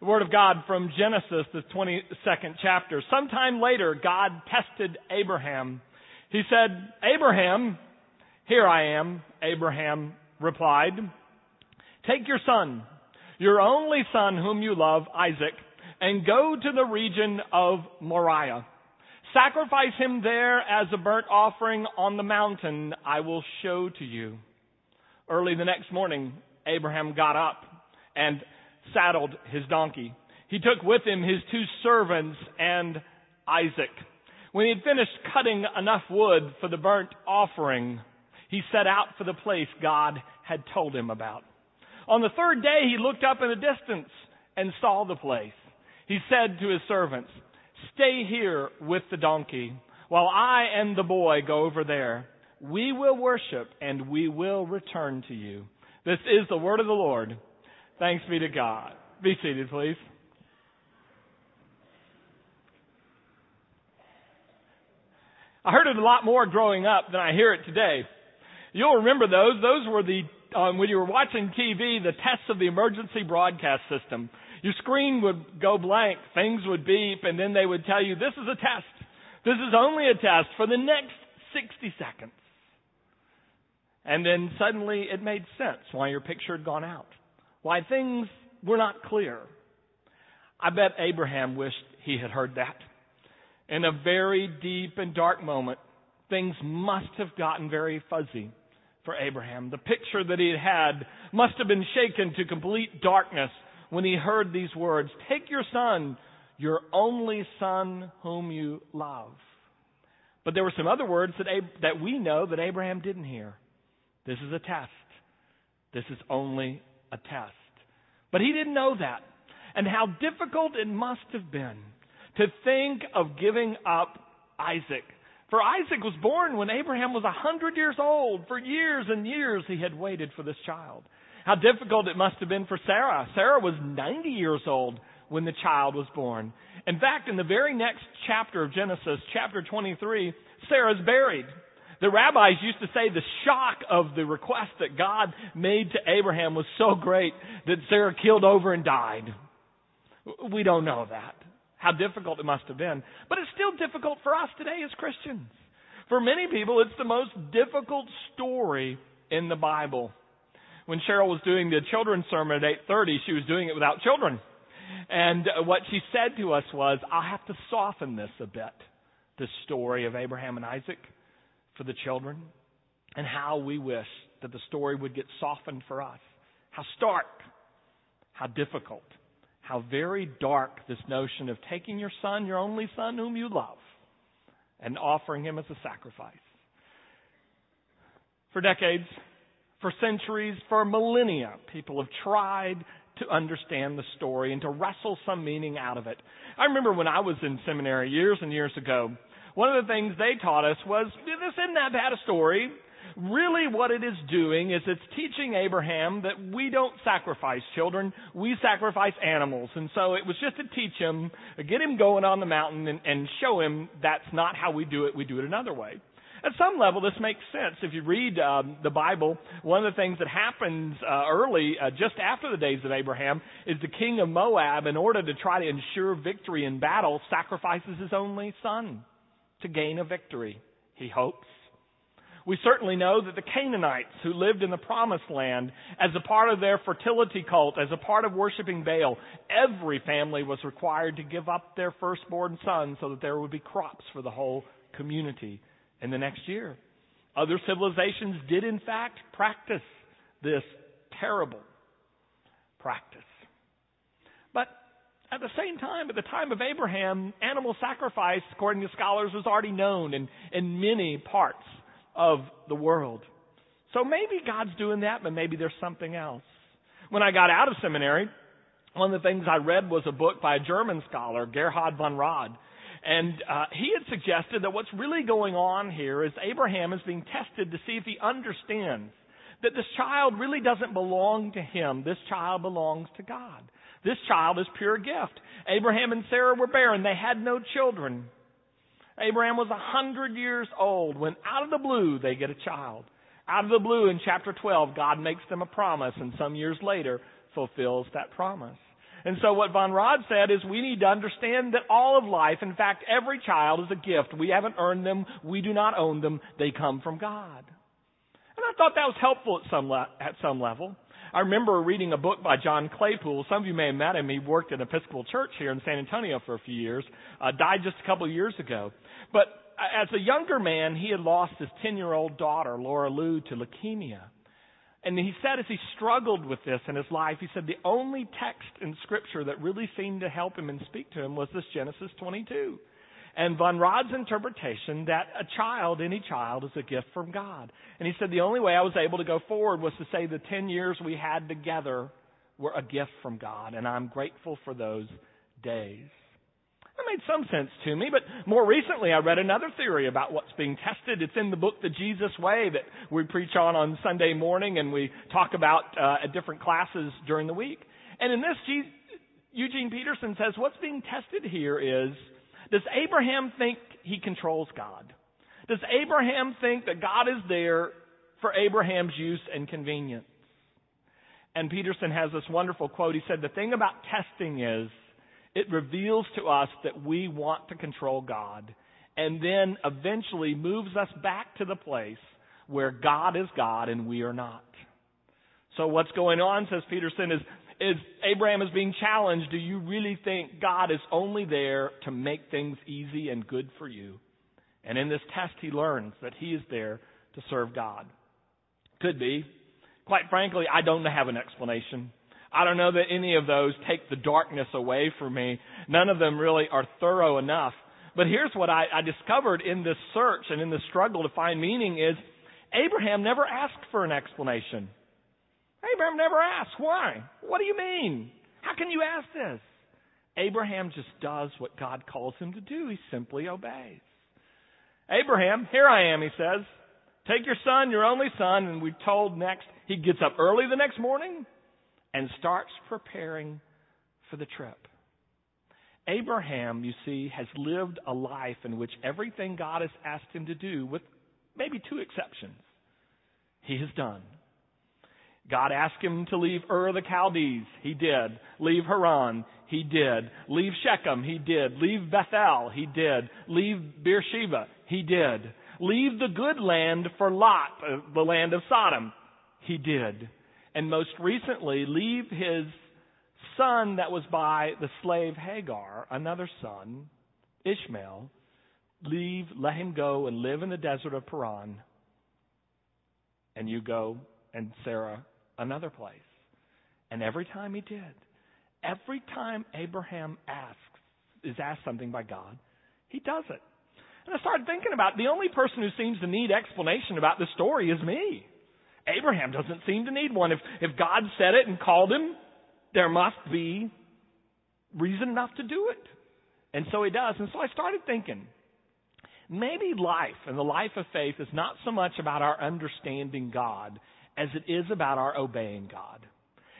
[0.00, 3.02] The Word of God from Genesis, the 22nd chapter.
[3.10, 5.80] Sometime later, God tested Abraham.
[6.28, 7.78] He said, Abraham,
[8.46, 10.92] here I am, Abraham replied.
[12.06, 12.82] Take your son,
[13.38, 15.54] your only son whom you love, Isaac,
[15.98, 18.66] and go to the region of Moriah.
[19.32, 24.36] Sacrifice him there as a burnt offering on the mountain I will show to you.
[25.30, 26.34] Early the next morning,
[26.66, 27.62] Abraham got up
[28.14, 28.42] and
[28.92, 30.14] saddled his donkey.
[30.48, 33.00] He took with him his two servants and
[33.48, 33.90] Isaac.
[34.52, 38.00] When he had finished cutting enough wood for the burnt offering,
[38.48, 41.42] he set out for the place God had told him about.
[42.08, 44.08] On the third day, he looked up in the distance
[44.56, 45.52] and saw the place.
[46.06, 47.30] He said to his servants,
[47.94, 49.72] Stay here with the donkey
[50.08, 52.28] while I and the boy go over there.
[52.60, 55.64] We will worship and we will return to you.
[56.04, 57.36] This is the word of the Lord.
[57.98, 58.92] Thanks be to God.
[59.22, 59.96] Be seated, please.
[65.64, 68.02] I heard it a lot more growing up than I hear it today.
[68.72, 69.60] You'll remember those.
[69.62, 70.22] Those were the,
[70.56, 74.30] um, when you were watching TV, the tests of the emergency broadcast system.
[74.62, 78.32] Your screen would go blank, things would beep, and then they would tell you, this
[78.36, 79.08] is a test.
[79.44, 81.16] This is only a test for the next
[81.54, 82.32] 60 seconds.
[84.04, 87.06] And then suddenly it made sense why your picture had gone out
[87.66, 88.28] why things
[88.64, 89.40] were not clear.
[90.60, 92.76] I bet Abraham wished he had heard that.
[93.68, 95.80] In a very deep and dark moment,
[96.30, 98.52] things must have gotten very fuzzy
[99.04, 99.70] for Abraham.
[99.70, 103.50] The picture that he had must have been shaken to complete darkness
[103.90, 106.16] when he heard these words Take your son,
[106.58, 109.32] your only son whom you love.
[110.44, 113.54] But there were some other words that, Ab- that we know that Abraham didn't hear.
[114.24, 114.92] This is a test.
[115.92, 116.80] This is only
[117.12, 117.52] a test.
[118.32, 119.20] But he didn't know that.
[119.74, 121.76] And how difficult it must have been
[122.38, 124.18] to think of giving up
[124.58, 125.04] Isaac.
[125.50, 128.46] For Isaac was born when Abraham was a hundred years old.
[128.48, 131.04] For years and years he had waited for this child.
[131.44, 133.28] How difficult it must have been for Sarah.
[133.34, 136.52] Sarah was 90 years old when the child was born.
[136.86, 140.32] In fact, in the very next chapter of Genesis, chapter 23,
[140.68, 141.46] Sarah's buried.
[142.00, 146.54] The rabbis used to say the shock of the request that God made to Abraham
[146.54, 147.32] was so great
[147.66, 149.34] that Sarah killed over and died.
[150.52, 151.34] We don't know that.
[151.78, 153.02] How difficult it must have been.
[153.28, 155.48] But it's still difficult for us today as Christians.
[156.08, 158.98] For many people, it's the most difficult story
[159.30, 160.12] in the Bible.
[160.86, 164.40] When Cheryl was doing the children's sermon at 8:30, she was doing it without children.
[165.08, 168.74] And what she said to us was, "I'll have to soften this a bit,
[169.38, 170.98] the story of Abraham and Isaac."
[171.76, 172.36] For the children,
[173.16, 174.06] and how we wish
[174.42, 176.18] that the story would get softened for us.
[176.70, 177.26] How stark,
[178.32, 179.04] how difficult,
[179.60, 183.78] how very dark this notion of taking your son, your only son whom you love,
[184.80, 186.34] and offering him as a sacrifice.
[188.52, 189.04] For decades,
[189.80, 192.84] for centuries, for millennia, people have tried
[193.18, 196.18] to understand the story and to wrestle some meaning out of it.
[196.58, 199.16] I remember when I was in seminary years and years ago,
[199.56, 202.70] one of the things they taught us was this isn't that bad a story.
[203.16, 208.54] Really, what it is doing is it's teaching Abraham that we don't sacrifice children, we
[208.60, 209.70] sacrifice animals.
[209.74, 213.00] And so it was just to teach him, get him going on the mountain and,
[213.06, 216.02] and show him that's not how we do it, we do it another way.
[216.44, 217.76] At some level, this makes sense.
[217.82, 221.88] If you read um, the Bible, one of the things that happens uh, early, uh,
[221.92, 225.60] just after the days of Abraham, is the king of Moab, in order to try
[225.60, 229.02] to ensure victory in battle, sacrifices his only son
[229.62, 230.60] to gain a victory,
[230.94, 231.46] he hopes.
[232.46, 236.48] We certainly know that the Canaanites who lived in the promised land, as a part
[236.48, 239.18] of their fertility cult, as a part of worshiping Baal,
[239.50, 243.58] every family was required to give up their firstborn son so that there would be
[243.58, 244.62] crops for the whole
[244.96, 245.60] community
[246.00, 246.76] in the next year.
[247.36, 249.82] Other civilizations did in fact practice
[250.42, 250.62] this
[251.20, 251.60] terrible
[252.78, 253.20] practice.
[255.32, 259.44] At the same time, at the time of Abraham, animal sacrifice, according to scholars, was
[259.44, 261.64] already known in, in many parts
[262.14, 263.20] of the world.
[263.92, 266.42] So maybe God's doing that, but maybe there's something else.
[267.10, 268.28] When I got out of seminary,
[268.94, 272.16] one of the things I read was a book by a German scholar, Gerhard von
[272.16, 272.52] Rad.
[273.04, 277.24] And uh, he had suggested that what's really going on here is Abraham is being
[277.24, 279.12] tested to see if he understands
[279.62, 282.02] that this child really doesn't belong to him.
[282.04, 283.62] This child belongs to God.
[284.04, 285.40] This child is pure gift.
[285.68, 287.02] Abraham and Sarah were barren.
[287.02, 288.26] They had no children.
[289.18, 293.04] Abraham was a hundred years old when out of the blue they get a child.
[293.48, 296.76] Out of the blue in chapter 12, God makes them a promise and some years
[296.82, 297.20] later
[297.54, 298.76] fulfills that promise.
[299.24, 302.58] And so what Von Rad said is we need to understand that all of life,
[302.62, 304.38] in fact, every child is a gift.
[304.38, 305.26] We haven't earned them.
[305.42, 306.40] We do not own them.
[306.60, 307.64] They come from God.
[308.56, 310.94] And I thought that was helpful at some, le- at some level.
[311.32, 313.46] I remember reading a book by John Claypool.
[313.48, 314.28] Some of you may have met him.
[314.28, 317.04] He worked at Episcopal Church here in San Antonio for a few years.
[317.40, 318.92] Uh, died just a couple of years ago.
[319.32, 319.46] But
[319.78, 323.56] as a younger man, he had lost his 10 year old daughter, Laura Lue, to
[323.56, 324.20] leukemia.
[325.04, 328.28] And he said as he struggled with this in his life, he said the only
[328.40, 331.64] text in Scripture that really seemed to help him and speak to him was this
[331.74, 332.78] Genesis 22.
[333.36, 337.70] And Von Rad's interpretation that a child, any child, is a gift from God.
[338.00, 340.24] And he said the only way I was able to go forward was to say
[340.24, 342.10] the 10 years we had together
[342.58, 343.74] were a gift from God.
[343.74, 345.06] And I'm grateful for those
[345.62, 346.06] days.
[346.96, 350.52] That made some sense to me, but more recently I read another theory about what's
[350.56, 351.20] being tested.
[351.20, 354.90] It's in the book The Jesus Way that we preach on on Sunday morning and
[354.90, 357.80] we talk about uh, at different classes during the week.
[358.18, 358.56] And in this,
[359.52, 362.14] Eugene Peterson says what's being tested here is
[362.70, 365.12] does Abraham think he controls God?
[365.68, 367.90] Does Abraham think that God is there
[368.40, 370.24] for Abraham's use and convenience?
[371.54, 373.14] And Peterson has this wonderful quote.
[373.14, 374.88] He said, The thing about testing is
[375.54, 378.74] it reveals to us that we want to control God
[379.16, 382.18] and then eventually moves us back to the place
[382.66, 384.64] where God is God and we are not.
[385.76, 387.40] So what's going on, says Peterson, is,
[387.80, 389.50] is Abraham is being challenged.
[389.50, 393.88] Do you really think God is only there to make things easy and good for
[393.88, 394.18] you?
[394.84, 397.00] And in this test, he learns that he is there
[397.34, 398.06] to serve God.
[399.00, 399.44] Could be.
[400.06, 402.12] Quite frankly, I don't have an explanation.
[402.52, 405.60] I don't know that any of those take the darkness away from me.
[405.88, 407.74] None of them really are thorough enough.
[408.14, 411.60] But here's what I, I discovered in this search and in this struggle to find
[411.60, 412.16] meaning is
[412.72, 414.88] Abraham never asked for an explanation.
[415.94, 417.22] Abraham never asked, why?
[417.42, 418.30] What do you mean?
[418.62, 419.60] How can you ask this?
[420.36, 422.88] Abraham just does what God calls him to do.
[422.88, 424.00] He simply obeys.
[425.10, 426.64] Abraham, here I am, he says.
[427.28, 430.76] Take your son, your only son, and we're told next, he gets up early the
[430.76, 431.46] next morning
[432.12, 433.60] and starts preparing
[434.30, 434.78] for the trip.
[436.08, 440.54] Abraham, you see, has lived a life in which everything God has asked him to
[440.54, 441.02] do, with
[441.56, 442.54] maybe two exceptions,
[443.62, 444.22] he has done.
[445.50, 447.64] God asked him to leave Ur the Chaldees.
[447.82, 448.38] He did.
[448.58, 449.44] Leave Haran.
[449.68, 450.30] He did.
[450.48, 451.22] Leave Shechem.
[451.22, 451.78] He did.
[451.80, 452.70] Leave Bethel.
[452.74, 453.30] He did.
[453.48, 454.66] Leave Beersheba.
[454.86, 455.52] He did.
[455.78, 459.12] Leave the good land for Lot, uh, the land of Sodom.
[459.60, 460.28] He did
[460.76, 462.66] and most recently leave his
[463.56, 467.06] son that was by the slave Hagar, another son,
[467.64, 468.30] Ishmael,
[469.02, 471.76] leave, let him go and live in the desert of Paran,
[473.56, 474.18] and you go
[474.52, 475.24] and Sarah
[475.58, 476.18] another place.
[477.10, 478.14] And every time he did,
[478.82, 480.80] every time Abraham asks,
[481.44, 482.58] is asked something by God,
[483.08, 483.60] he does it.
[484.26, 487.48] And I started thinking about the only person who seems to need explanation about this
[487.54, 488.44] story is me.
[489.06, 490.50] Abraham doesn't seem to need one.
[490.50, 492.34] If, if God said it and called him,
[492.92, 493.90] there must be
[494.98, 496.02] reason enough to do it.
[496.74, 497.36] And so he does.
[497.38, 498.46] And so I started thinking,
[499.48, 504.00] maybe life and the life of faith is not so much about our understanding God
[504.36, 506.26] as it is about our obeying God.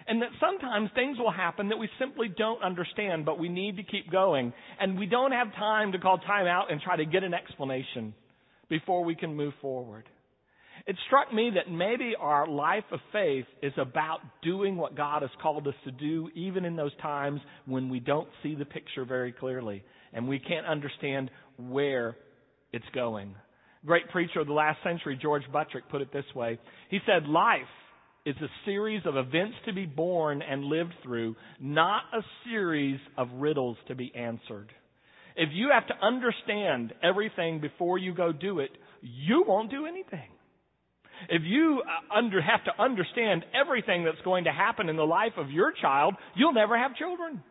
[0.08, 3.82] And that sometimes things will happen that we simply don't understand, but we need to
[3.82, 4.52] keep going.
[4.78, 8.14] And we don't have time to call time out and try to get an explanation
[8.68, 10.08] before we can move forward.
[10.86, 15.30] It struck me that maybe our life of faith is about doing what God has
[15.42, 19.32] called us to do, even in those times when we don't see the picture very
[19.32, 19.82] clearly
[20.12, 22.16] and we can't understand where
[22.72, 23.34] it's going.
[23.87, 26.59] Great preacher of the last century, George Buttrick, put it this way.
[26.90, 27.61] He said, Life
[28.25, 33.28] is a series of events to be born and lived through, not a series of
[33.35, 34.73] riddles to be answered.
[35.37, 38.71] If you have to understand everything before you go do it,
[39.02, 40.31] you won't do anything.
[41.28, 45.33] If you uh, under, have to understand everything that's going to happen in the life
[45.37, 47.43] of your child, you'll never have children.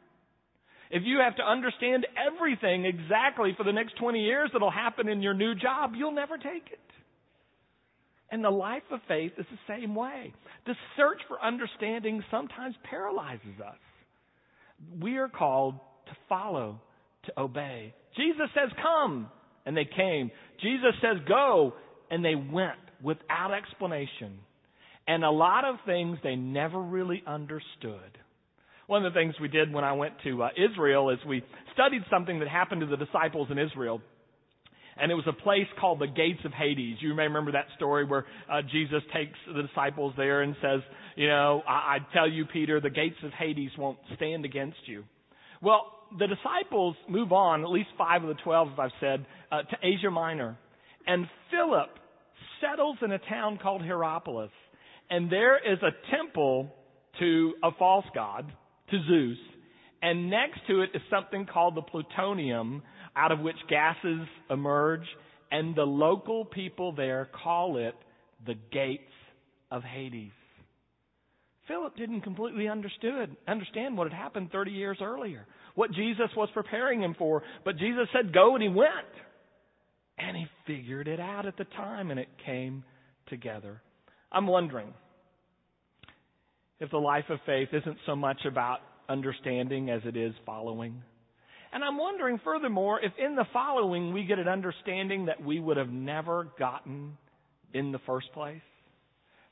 [0.92, 5.22] If you have to understand everything exactly for the next 20 years that'll happen in
[5.22, 6.80] your new job, you'll never take it.
[8.32, 10.34] And the life of faith is the same way.
[10.66, 13.78] The search for understanding sometimes paralyzes us.
[15.02, 15.76] We are called
[16.08, 16.82] to follow,
[17.26, 17.94] to obey.
[18.18, 19.30] Jesus says, Come,
[19.66, 20.32] and they came.
[20.62, 21.74] Jesus says, Go,
[22.10, 24.40] and they went without explanation.
[25.08, 28.18] And a lot of things they never really understood.
[28.88, 32.04] One of the things we did when I went to uh, Israel is we studied
[32.10, 34.02] something that happened to the disciples in Israel.
[34.98, 36.98] And it was a place called the gates of Hades.
[37.02, 40.80] You may remember that story where uh, Jesus takes the disciples there and says,
[41.18, 45.04] you know, I, I tell you, Peter, the gates of Hades won't stand against you.
[45.62, 49.64] Well, the disciples move on, at least five of the twelve, as I've said, uh,
[49.64, 50.58] to Asia Minor.
[51.08, 51.90] And Philip
[52.62, 54.52] settles in a town called Hierapolis.
[55.10, 56.74] And there is a temple
[57.20, 58.52] to a false god,
[58.92, 59.38] to Zeus.
[60.02, 62.84] And next to it is something called the plutonium,
[63.16, 65.06] out of which gases emerge.
[65.52, 67.96] And the local people there call it
[68.46, 69.04] the gates
[69.72, 70.32] of Hades.
[71.68, 77.02] Philip didn't completely understood, understand what had happened 30 years earlier, what Jesus was preparing
[77.02, 77.42] him for.
[77.64, 78.90] But Jesus said, go, and he went.
[80.18, 82.84] And he figured it out at the time, and it came
[83.28, 83.82] together.
[84.32, 84.94] I'm wondering
[86.80, 91.02] if the life of faith isn't so much about understanding as it is following.
[91.72, 95.78] And I'm wondering, furthermore, if in the following we get an understanding that we would
[95.78, 97.18] have never gotten
[97.74, 98.62] in the first place.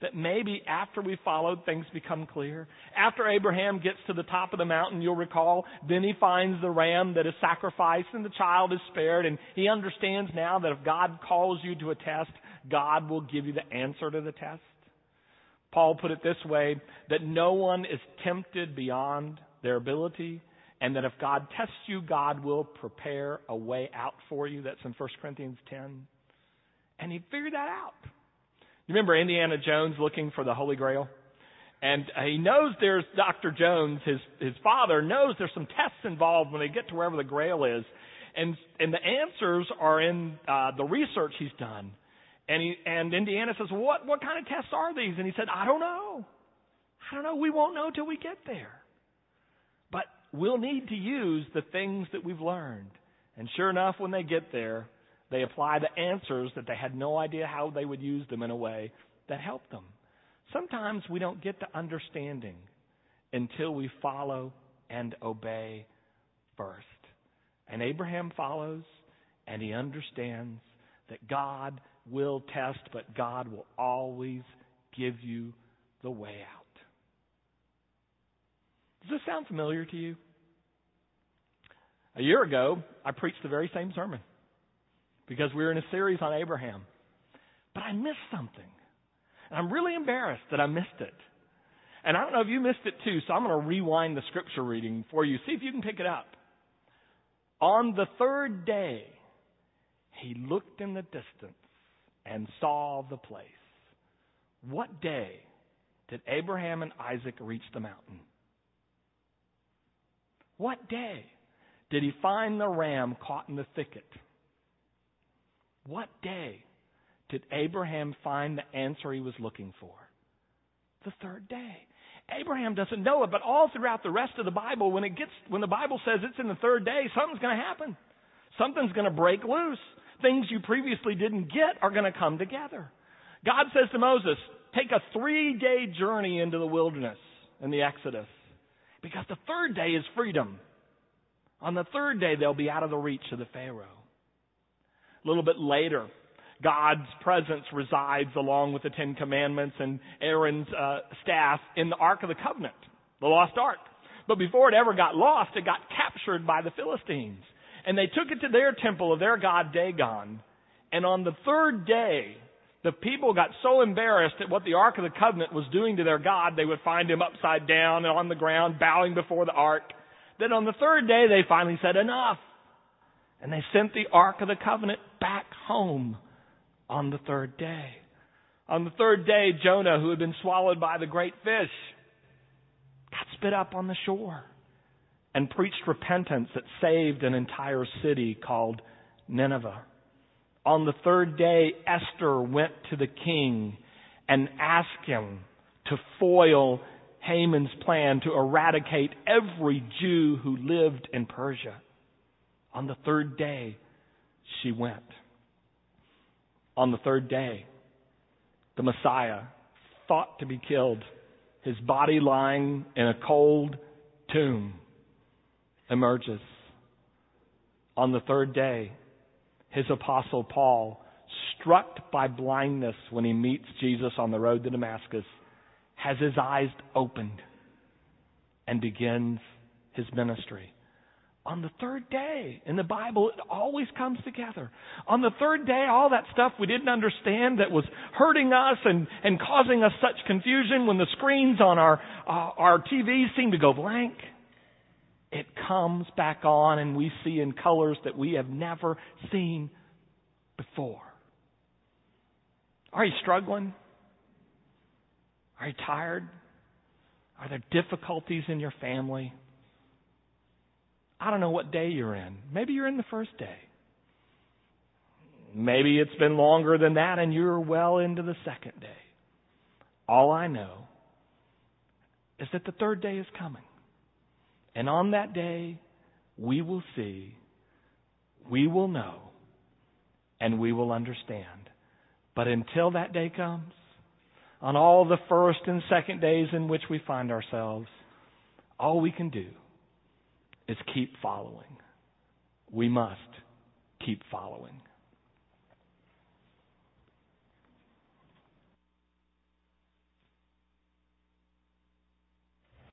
[0.01, 2.67] That maybe after we followed, things become clear.
[2.97, 6.69] After Abraham gets to the top of the mountain, you'll recall, then he finds the
[6.69, 10.83] ram that is sacrificed and the child is spared, and he understands now that if
[10.83, 12.31] God calls you to a test,
[12.69, 14.61] God will give you the answer to the test.
[15.73, 20.41] Paul put it this way that no one is tempted beyond their ability,
[20.79, 24.61] and that if God tests you, God will prepare a way out for you.
[24.61, 26.07] That's in 1 Corinthians 10.
[26.99, 27.93] And he figured that out.
[28.85, 31.07] You remember Indiana Jones looking for the Holy Grail?
[31.81, 33.51] And he knows there's Dr.
[33.51, 37.23] Jones, his, his father, knows there's some tests involved when they get to wherever the
[37.23, 37.83] Grail is.
[38.35, 41.91] And, and the answers are in uh, the research he's done.
[42.47, 45.15] And he, and Indiana says, what, what kind of tests are these?
[45.17, 46.25] And he said, I don't know.
[47.11, 47.35] I don't know.
[47.35, 48.81] We won't know till we get there.
[49.91, 52.91] But we'll need to use the things that we've learned.
[53.37, 54.87] And sure enough, when they get there,
[55.31, 58.51] they apply the answers that they had no idea how they would use them in
[58.51, 58.91] a way
[59.29, 59.83] that helped them.
[60.51, 62.55] Sometimes we don't get to understanding
[63.31, 64.53] until we follow
[64.89, 65.85] and obey
[66.57, 66.85] first.
[67.67, 68.83] And Abraham follows
[69.47, 70.59] and he understands
[71.09, 71.79] that God
[72.09, 74.41] will test, but God will always
[74.95, 75.53] give you
[76.01, 76.63] the way out.
[79.01, 80.15] Does this sound familiar to you?
[82.15, 84.19] A year ago, I preached the very same sermon
[85.27, 86.83] because we were in a series on Abraham.
[87.73, 88.69] But I missed something.
[89.49, 91.13] And I'm really embarrassed that I missed it.
[92.03, 94.21] And I don't know if you missed it too, so I'm going to rewind the
[94.29, 95.37] scripture reading for you.
[95.45, 96.27] See if you can pick it up.
[97.61, 99.05] On the third day,
[100.21, 101.57] he looked in the distance
[102.25, 103.47] and saw the place.
[104.69, 105.39] What day
[106.09, 108.19] did Abraham and Isaac reach the mountain?
[110.57, 111.25] What day
[111.89, 114.05] did he find the ram caught in the thicket?
[115.87, 116.63] What day
[117.29, 119.93] did Abraham find the answer he was looking for?
[121.03, 121.77] The third day.
[122.39, 125.31] Abraham doesn't know it, but all throughout the rest of the Bible, when it gets,
[125.49, 127.97] when the Bible says it's in the third day, something's going to happen.
[128.57, 129.79] Something's going to break loose
[130.21, 132.91] things you previously didn't get are going to come together.
[133.45, 134.37] God says to Moses,
[134.75, 137.17] take a three day journey into the wilderness
[137.61, 138.27] in the Exodus
[139.01, 140.59] because the third day is freedom.
[141.61, 143.85] On the third day, they'll be out of the reach of the Pharaoh.
[145.23, 146.07] A little bit later,
[146.61, 152.23] God's presence resides along with the Ten Commandments and Aaron's uh, staff in the Ark
[152.23, 152.75] of the Covenant,
[153.21, 153.77] the lost Ark.
[154.27, 157.43] But before it ever got lost, it got captured by the Philistines.
[157.85, 160.39] And they took it to their temple of their god Dagon.
[160.91, 162.37] And on the third day,
[162.83, 166.03] the people got so embarrassed at what the Ark of the Covenant was doing to
[166.03, 169.53] their God, they would find him upside down and on the ground, bowing before the
[169.53, 169.83] Ark.
[170.39, 172.37] That on the third day, they finally said, enough.
[173.41, 176.17] And they sent the Ark of the Covenant back home
[176.89, 177.85] on the third day.
[178.67, 181.71] On the third day, Jonah, who had been swallowed by the great fish,
[183.11, 184.43] got spit up on the shore
[185.35, 188.81] and preached repentance that saved an entire city called
[189.27, 189.81] Nineveh.
[190.65, 193.77] On the third day, Esther went to the king
[194.29, 195.39] and asked him
[195.87, 196.79] to foil
[197.19, 201.81] Haman's plan to eradicate every Jew who lived in Persia.
[202.73, 203.77] On the third day,
[204.61, 205.03] she went.
[206.77, 207.65] On the third day,
[208.77, 209.41] the Messiah,
[210.07, 211.03] thought to be killed,
[211.61, 213.77] his body lying in a cold
[214.31, 214.73] tomb
[215.89, 216.39] emerges.
[217.95, 218.91] On the third day,
[219.69, 221.03] his apostle Paul,
[221.59, 225.25] struck by blindness when he meets Jesus on the road to Damascus,
[225.95, 227.41] has his eyes opened
[228.67, 229.39] and begins
[229.93, 230.73] his ministry.
[231.45, 232.61] on the third day.
[232.65, 234.71] In the Bible, it always comes together.
[235.07, 237.83] On the third day, all that stuff we didn't understand that was
[238.17, 242.79] hurting us and, and causing us such confusion when the screens on our, uh, our
[242.81, 244.13] TVs seem to go blank,
[245.67, 248.97] comes back on and we see in colors that we have never
[249.31, 249.69] seen
[250.57, 251.01] before.
[252.91, 253.73] Are you struggling?
[255.59, 256.27] Are you tired?
[257.39, 259.33] Are there difficulties in your family?
[261.19, 262.37] I don't know what day you're in.
[262.53, 263.57] Maybe you're in the first day.
[265.55, 268.87] Maybe it's been longer than that and you're well into the second day.
[270.07, 270.87] All I know
[272.39, 273.63] is that the third day is coming.
[274.75, 275.79] And on that day,
[276.37, 277.35] we will see,
[278.49, 279.19] we will know,
[280.39, 281.47] and we will understand.
[282.35, 283.71] But until that day comes,
[284.61, 287.87] on all the first and second days in which we find ourselves,
[288.79, 289.45] all we can do
[290.67, 291.77] is keep following.
[292.71, 293.19] We must
[294.05, 294.81] keep following.